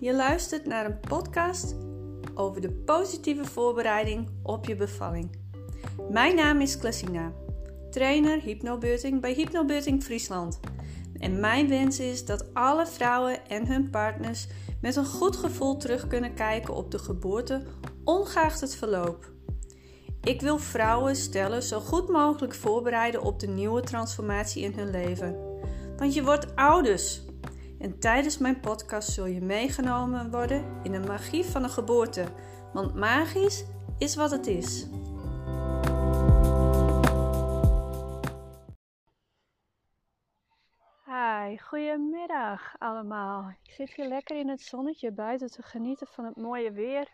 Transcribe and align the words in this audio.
Je 0.00 0.14
luistert 0.14 0.66
naar 0.66 0.84
een 0.84 1.00
podcast 1.00 1.76
over 2.34 2.60
de 2.60 2.70
positieve 2.70 3.44
voorbereiding 3.44 4.28
op 4.42 4.64
je 4.64 4.76
bevalling. 4.76 5.30
Mijn 6.10 6.36
naam 6.36 6.60
is 6.60 6.78
Classina, 6.78 7.32
trainer 7.90 8.40
hypnobirthing 8.40 9.20
bij 9.20 9.32
Hypnobirthing 9.32 10.02
Friesland. 10.02 10.60
En 11.18 11.40
mijn 11.40 11.68
wens 11.68 12.00
is 12.00 12.24
dat 12.24 12.54
alle 12.54 12.86
vrouwen 12.86 13.48
en 13.48 13.66
hun 13.66 13.90
partners 13.90 14.46
met 14.80 14.96
een 14.96 15.06
goed 15.06 15.36
gevoel 15.36 15.76
terug 15.76 16.06
kunnen 16.06 16.34
kijken 16.34 16.74
op 16.74 16.90
de 16.90 16.98
geboorte, 16.98 17.62
ongeacht 18.04 18.60
het 18.60 18.76
verloop. 18.76 19.32
Ik 20.22 20.40
wil 20.40 20.58
vrouwen 20.58 21.16
stellen 21.16 21.62
zo 21.62 21.80
goed 21.80 22.08
mogelijk 22.08 22.54
voorbereiden 22.54 23.22
op 23.22 23.40
de 23.40 23.48
nieuwe 23.48 23.80
transformatie 23.80 24.62
in 24.62 24.72
hun 24.72 24.90
leven. 24.90 25.36
Want 25.96 26.14
je 26.14 26.24
wordt 26.24 26.56
ouders. 26.56 27.28
En 27.80 27.98
tijdens 27.98 28.38
mijn 28.38 28.60
podcast 28.60 29.12
zul 29.12 29.26
je 29.26 29.40
meegenomen 29.40 30.30
worden 30.30 30.80
in 30.82 30.92
de 30.92 31.00
magie 31.00 31.44
van 31.44 31.62
de 31.62 31.68
geboorte. 31.68 32.24
Want 32.72 32.94
magisch 32.94 33.64
is 33.98 34.16
wat 34.16 34.30
het 34.30 34.46
is. 34.46 34.86
Hi, 41.04 41.58
goedemiddag 41.58 42.74
allemaal. 42.78 43.48
Ik 43.62 43.72
zit 43.72 43.92
hier 43.94 44.06
lekker 44.06 44.38
in 44.38 44.48
het 44.48 44.60
zonnetje 44.60 45.12
buiten 45.12 45.50
te 45.50 45.62
genieten 45.62 46.06
van 46.06 46.24
het 46.24 46.36
mooie 46.36 46.72
weer. 46.72 47.08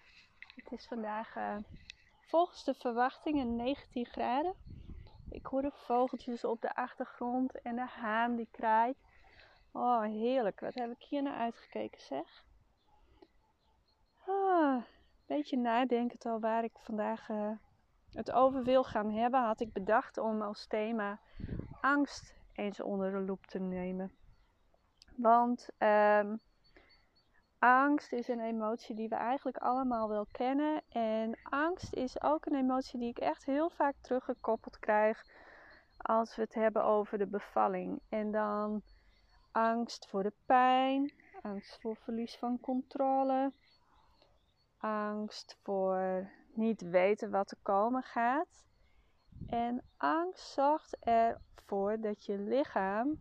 Het 0.55 0.73
is 0.73 0.87
vandaag 0.87 1.37
uh, 1.37 1.57
volgens 2.21 2.65
de 2.65 2.75
verwachtingen 2.75 3.57
19 3.57 4.07
graden. 4.07 4.55
Ik 5.31 5.47
hoor 5.47 5.63
de 5.63 5.73
vogeltjes 5.73 6.45
op 6.45 6.61
de 6.61 6.75
achtergrond 6.75 7.61
en 7.63 7.77
de 7.77 7.87
haan 7.87 8.37
die 8.37 8.49
kraait. 8.51 8.97
Oh, 9.79 10.03
heerlijk. 10.03 10.61
Wat 10.61 10.75
heb 10.75 10.91
ik 10.91 11.03
hier 11.03 11.23
naar 11.23 11.39
uitgekeken, 11.39 12.01
zeg. 12.01 12.45
Ah, 14.27 14.83
beetje 15.27 15.57
nadenkend 15.57 16.27
al 16.27 16.41
waar 16.41 16.65
ik 16.65 16.79
vandaag 16.79 17.29
uh, 17.29 17.51
het 18.13 18.33
over 18.33 18.63
wil 18.63 18.85
gaan 18.85 19.11
hebben, 19.11 19.41
had 19.41 19.61
ik 19.61 19.73
bedacht 19.73 20.19
om 20.19 20.43
als 20.43 20.67
thema 20.67 21.21
angst 21.81 22.35
eens 22.53 22.81
onder 22.81 23.13
de 23.13 23.21
loep 23.21 23.47
te 23.47 23.59
nemen. 23.59 24.13
Want 25.17 25.69
um, 25.79 26.41
angst 27.59 28.13
is 28.13 28.29
een 28.29 28.41
emotie 28.41 28.95
die 28.95 29.09
we 29.09 29.15
eigenlijk 29.15 29.57
allemaal 29.57 30.09
wel 30.09 30.27
kennen. 30.33 30.83
En 30.89 31.39
angst 31.43 31.95
is 31.95 32.23
ook 32.23 32.47
een 32.47 32.57
emotie 32.57 32.99
die 32.99 33.09
ik 33.09 33.19
echt 33.19 33.45
heel 33.45 33.71
vaak 33.71 33.95
teruggekoppeld 34.01 34.79
krijg 34.79 35.25
als 35.97 36.37
we 36.37 36.43
het 36.43 36.55
hebben 36.55 36.85
over 36.85 37.19
de 37.19 37.27
bevalling. 37.27 38.01
En 38.09 38.31
dan 38.31 38.83
angst 39.57 40.07
voor 40.09 40.23
de 40.23 40.33
pijn, 40.47 41.13
angst 41.43 41.81
voor 41.81 41.97
verlies 41.97 42.37
van 42.37 42.61
controle, 42.61 43.53
angst 44.79 45.59
voor 45.63 46.31
niet 46.55 46.81
weten 46.81 47.31
wat 47.31 47.51
er 47.51 47.59
komen 47.63 48.03
gaat. 48.03 48.65
En 49.47 49.83
angst 49.97 50.53
zorgt 50.53 50.97
ervoor 51.01 52.01
dat 52.01 52.25
je 52.25 52.39
lichaam 52.39 53.21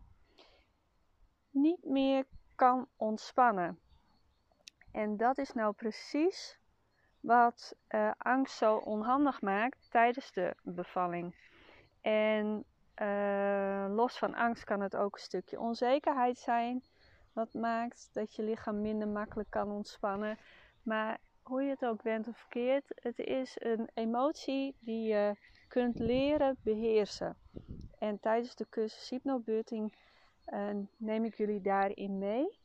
niet 1.50 1.84
meer 1.86 2.26
kan 2.56 2.88
ontspannen. 2.96 3.80
En 4.92 5.18
dat 5.18 5.38
is 5.38 5.54
nou 5.54 5.74
precies 5.74 6.60
wat 7.20 7.76
uh, 7.90 8.12
angst 8.18 8.58
zo 8.58 8.76
onhandig 8.76 9.42
maakt 9.42 9.92
tijdens 9.92 10.32
de 10.32 10.56
bevalling. 10.64 11.36
En 12.02 12.66
uh, 13.02 13.86
los 13.90 14.18
van 14.18 14.36
angst 14.36 14.64
kan 14.64 14.82
het 14.82 14.96
ook 14.96 15.14
een 15.16 15.22
stukje 15.22 15.60
onzekerheid 15.60 16.38
zijn. 16.38 16.84
Wat 17.34 17.54
maakt 17.54 18.10
dat 18.14 18.36
je 18.36 18.44
lichaam 18.44 18.82
minder 18.82 19.08
makkelijk 19.08 19.50
kan 19.50 19.72
ontspannen. 19.72 20.38
Maar 20.84 21.20
hoe 21.42 21.64
je 21.64 21.70
het 21.70 21.86
ook 21.86 22.02
bent 22.02 22.28
of 22.28 22.38
verkeerd, 22.38 22.84
het 22.96 23.20
is 23.20 23.56
een 23.60 23.90
emotie 23.94 24.76
die 24.80 25.08
je 25.08 25.36
kunt 25.68 26.00
leren 26.00 26.58
beheersen. 26.64 27.38
En 28.00 28.20
tijdens 28.20 28.56
de 28.56 28.68
cursus 28.70 29.10
hypnobirthing 29.10 29.94
uh, 30.54 30.70
neem 30.98 31.26
ik 31.26 31.36
jullie 31.36 31.62
daarin 31.62 32.18
mee. 32.18 32.60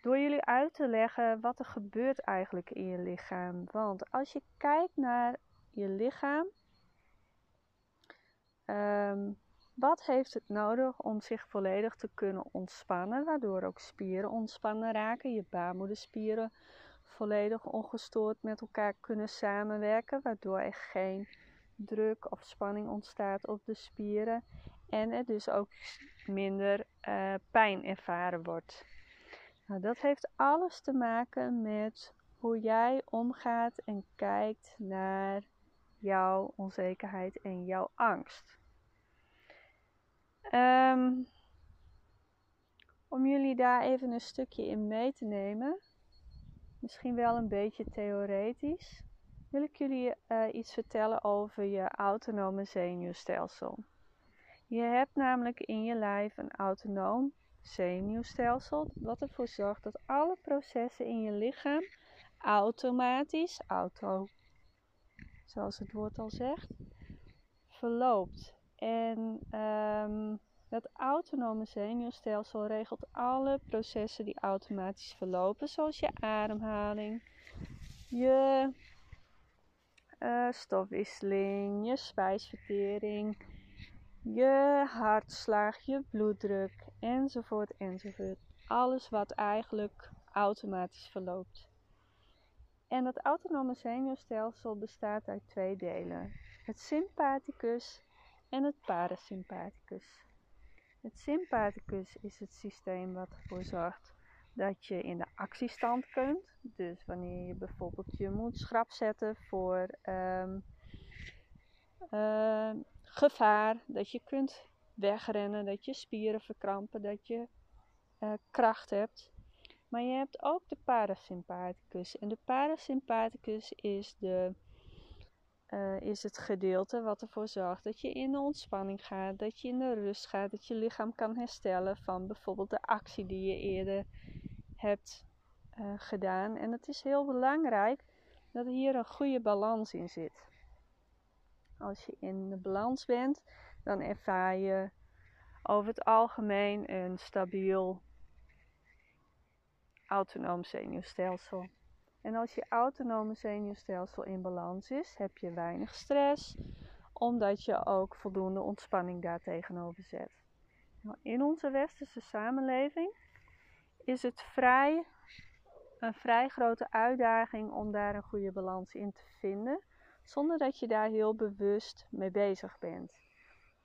Door 0.00 0.18
jullie 0.18 0.44
uit 0.44 0.74
te 0.74 0.88
leggen 0.88 1.40
wat 1.40 1.58
er 1.58 1.64
gebeurt 1.64 2.20
eigenlijk 2.20 2.70
in 2.70 2.86
je 2.86 2.98
lichaam. 2.98 3.64
Want 3.70 4.10
als 4.10 4.32
je 4.32 4.42
kijkt 4.56 4.96
naar 4.96 5.36
je 5.70 5.88
lichaam, 5.88 6.46
um, 8.66 9.38
wat 9.80 10.04
heeft 10.04 10.34
het 10.34 10.48
nodig 10.48 10.98
om 10.98 11.20
zich 11.20 11.48
volledig 11.48 11.96
te 11.96 12.08
kunnen 12.14 12.44
ontspannen, 12.50 13.24
waardoor 13.24 13.62
ook 13.62 13.78
spieren 13.78 14.30
ontspannen 14.30 14.92
raken, 14.92 15.34
je 15.34 15.44
baarmoederspieren 15.50 16.52
volledig 17.04 17.64
ongestoord 17.64 18.36
met 18.40 18.60
elkaar 18.60 18.94
kunnen 19.00 19.28
samenwerken, 19.28 20.20
waardoor 20.22 20.58
er 20.58 20.74
geen 20.74 21.28
druk 21.76 22.32
of 22.32 22.44
spanning 22.44 22.88
ontstaat 22.88 23.46
op 23.46 23.60
de 23.64 23.74
spieren 23.74 24.44
en 24.88 25.10
er 25.10 25.24
dus 25.24 25.48
ook 25.48 25.68
minder 26.26 26.84
uh, 27.08 27.34
pijn 27.50 27.84
ervaren 27.84 28.42
wordt. 28.42 28.84
Nou, 29.66 29.80
dat 29.80 29.98
heeft 29.98 30.30
alles 30.36 30.80
te 30.80 30.92
maken 30.92 31.62
met 31.62 32.14
hoe 32.38 32.60
jij 32.60 33.02
omgaat 33.04 33.72
en 33.84 34.04
kijkt 34.16 34.74
naar 34.78 35.42
jouw 35.98 36.52
onzekerheid 36.56 37.40
en 37.40 37.64
jouw 37.64 37.90
angst. 37.94 38.59
Um, 40.54 41.26
om 43.08 43.26
jullie 43.26 43.54
daar 43.54 43.82
even 43.82 44.10
een 44.10 44.20
stukje 44.20 44.66
in 44.66 44.86
mee 44.86 45.12
te 45.12 45.24
nemen, 45.24 45.78
misschien 46.78 47.14
wel 47.14 47.36
een 47.36 47.48
beetje 47.48 47.84
theoretisch, 47.84 49.02
wil 49.50 49.62
ik 49.62 49.76
jullie 49.76 50.14
uh, 50.28 50.44
iets 50.52 50.72
vertellen 50.72 51.24
over 51.24 51.64
je 51.64 51.88
autonome 51.88 52.64
zenuwstelsel. 52.64 53.78
Je 54.66 54.82
hebt 54.82 55.14
namelijk 55.14 55.60
in 55.60 55.84
je 55.84 55.94
lijf 55.94 56.36
een 56.36 56.50
autonoom 56.50 57.32
zenuwstelsel, 57.60 58.90
wat 58.94 59.20
ervoor 59.20 59.48
zorgt 59.48 59.82
dat 59.82 60.00
alle 60.06 60.36
processen 60.42 61.06
in 61.06 61.22
je 61.22 61.32
lichaam 61.32 61.82
automatisch, 62.38 63.60
auto, 63.66 64.26
zoals 65.46 65.78
het 65.78 65.92
woord 65.92 66.18
al 66.18 66.30
zegt, 66.30 66.68
verloopt. 67.68 68.59
En 68.80 69.40
dat 70.68 70.88
autonome 70.92 71.64
zenuwstelsel 71.64 72.66
regelt 72.66 73.06
alle 73.12 73.60
processen 73.68 74.24
die 74.24 74.40
automatisch 74.40 75.14
verlopen, 75.18 75.68
zoals 75.68 75.98
je 75.98 76.10
ademhaling, 76.20 77.22
je 78.08 78.70
uh, 80.18 80.52
stofwisseling, 80.52 81.86
je 81.86 81.96
spijsvertering, 81.96 83.36
je 84.22 84.84
hartslag, 84.88 85.78
je 85.78 86.02
bloeddruk, 86.10 86.86
enzovoort, 87.00 87.72
enzovoort. 87.76 88.38
Alles 88.66 89.08
wat 89.08 89.30
eigenlijk 89.30 90.10
automatisch 90.32 91.08
verloopt. 91.08 91.68
En 92.88 93.04
dat 93.04 93.24
autonome 93.24 93.74
zenuwstelsel 93.74 94.76
bestaat 94.76 95.28
uit 95.28 95.42
twee 95.46 95.76
delen: 95.76 96.32
het 96.64 96.78
sympathicus 96.78 98.02
en 98.50 98.64
het 98.64 98.80
parasympathicus. 98.86 100.24
Het 101.00 101.18
sympathicus 101.18 102.16
is 102.20 102.38
het 102.38 102.52
systeem 102.52 103.12
wat 103.12 103.30
ervoor 103.30 103.64
zorgt 103.64 104.14
dat 104.52 104.86
je 104.86 105.02
in 105.02 105.18
de 105.18 105.26
actiestand 105.34 106.06
kunt. 106.06 106.48
Dus 106.60 107.04
wanneer 107.06 107.46
je 107.46 107.54
bijvoorbeeld 107.54 108.18
je 108.18 108.30
moet 108.30 108.58
schrap 108.58 108.90
zetten 108.90 109.36
voor 109.36 109.88
um, 110.02 110.64
uh, 112.10 112.70
gevaar, 113.02 113.76
dat 113.86 114.10
je 114.10 114.20
kunt 114.24 114.64
wegrennen, 114.94 115.64
dat 115.64 115.84
je 115.84 115.94
spieren 115.94 116.40
verkrampen, 116.40 117.02
dat 117.02 117.26
je 117.26 117.48
uh, 118.20 118.32
kracht 118.50 118.90
hebt. 118.90 119.30
Maar 119.88 120.02
je 120.02 120.14
hebt 120.14 120.42
ook 120.42 120.62
de 120.68 120.76
parasympathicus. 120.84 122.18
En 122.18 122.28
de 122.28 122.38
parasympathicus 122.44 123.72
is 123.72 124.16
de 124.18 124.54
uh, 125.70 126.00
is 126.00 126.22
het 126.22 126.38
gedeelte 126.38 127.02
wat 127.02 127.22
ervoor 127.22 127.48
zorgt 127.48 127.84
dat 127.84 128.00
je 128.00 128.12
in 128.12 128.32
de 128.32 128.38
ontspanning 128.38 129.06
gaat, 129.06 129.38
dat 129.38 129.60
je 129.60 129.68
in 129.68 129.78
de 129.78 129.94
rust 129.94 130.26
gaat, 130.26 130.50
dat 130.50 130.66
je 130.66 130.74
lichaam 130.74 131.14
kan 131.14 131.36
herstellen 131.36 131.96
van 131.96 132.26
bijvoorbeeld 132.26 132.70
de 132.70 132.82
actie 132.82 133.26
die 133.26 133.46
je 133.46 133.60
eerder 133.60 134.04
hebt 134.76 135.24
uh, 135.78 135.92
gedaan. 135.96 136.56
En 136.56 136.72
het 136.72 136.88
is 136.88 137.02
heel 137.02 137.26
belangrijk 137.26 138.04
dat 138.52 138.66
hier 138.66 138.94
een 138.94 139.06
goede 139.06 139.40
balans 139.40 139.92
in 139.92 140.08
zit. 140.08 140.48
Als 141.78 142.04
je 142.04 142.16
in 142.20 142.48
de 142.48 142.56
balans 142.56 143.04
bent, 143.04 143.42
dan 143.84 144.00
ervaar 144.00 144.56
je 144.56 144.90
over 145.62 145.88
het 145.88 146.04
algemeen 146.04 146.92
een 146.92 147.18
stabiel 147.18 148.00
autonoom 150.06 150.64
zenuwstelsel. 150.64 151.66
En 152.22 152.34
als 152.34 152.54
je 152.54 152.66
autonome 152.68 153.34
zenuwstelsel 153.34 154.24
in 154.24 154.42
balans 154.42 154.90
is, 154.90 155.14
heb 155.18 155.38
je 155.38 155.50
weinig 155.50 155.94
stress, 155.94 156.56
omdat 157.12 157.64
je 157.64 157.86
ook 157.86 158.14
voldoende 158.14 158.60
ontspanning 158.60 159.22
daartegenover 159.22 160.02
zet. 160.02 160.32
Nou, 161.00 161.16
in 161.22 161.42
onze 161.42 161.70
westerse 161.70 162.20
samenleving 162.20 163.14
is 164.04 164.22
het 164.22 164.42
vrij 164.42 165.04
een 166.00 166.14
vrij 166.14 166.48
grote 166.48 166.90
uitdaging 166.90 167.70
om 167.70 167.92
daar 167.92 168.14
een 168.14 168.22
goede 168.22 168.52
balans 168.52 168.94
in 168.94 169.12
te 169.12 169.24
vinden, 169.38 169.80
zonder 170.24 170.58
dat 170.58 170.78
je 170.78 170.86
daar 170.86 171.08
heel 171.08 171.34
bewust 171.34 172.06
mee 172.10 172.30
bezig 172.30 172.78
bent. 172.78 173.12